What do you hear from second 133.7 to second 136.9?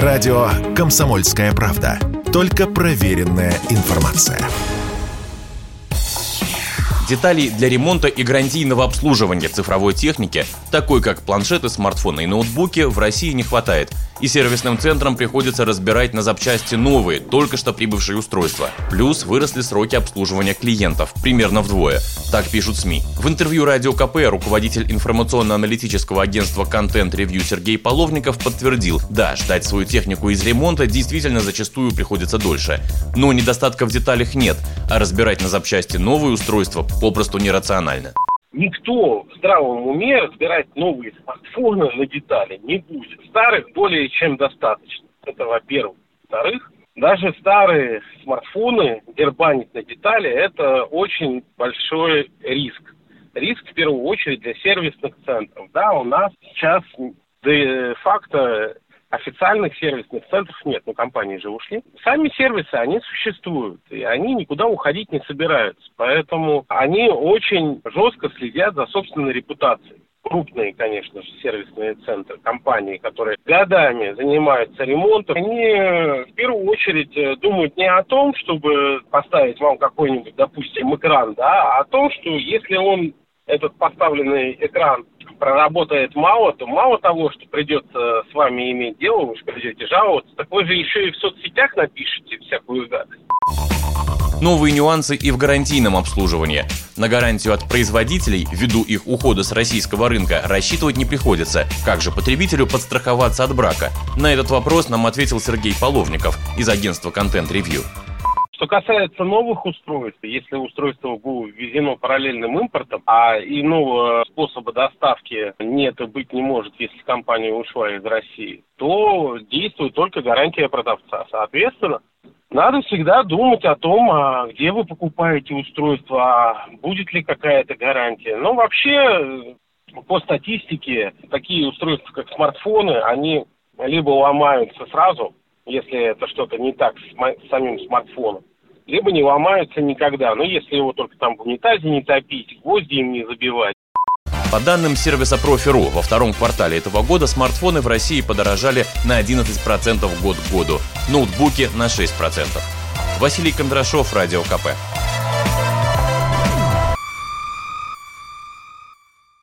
либо ломаются сразу, если это что-то не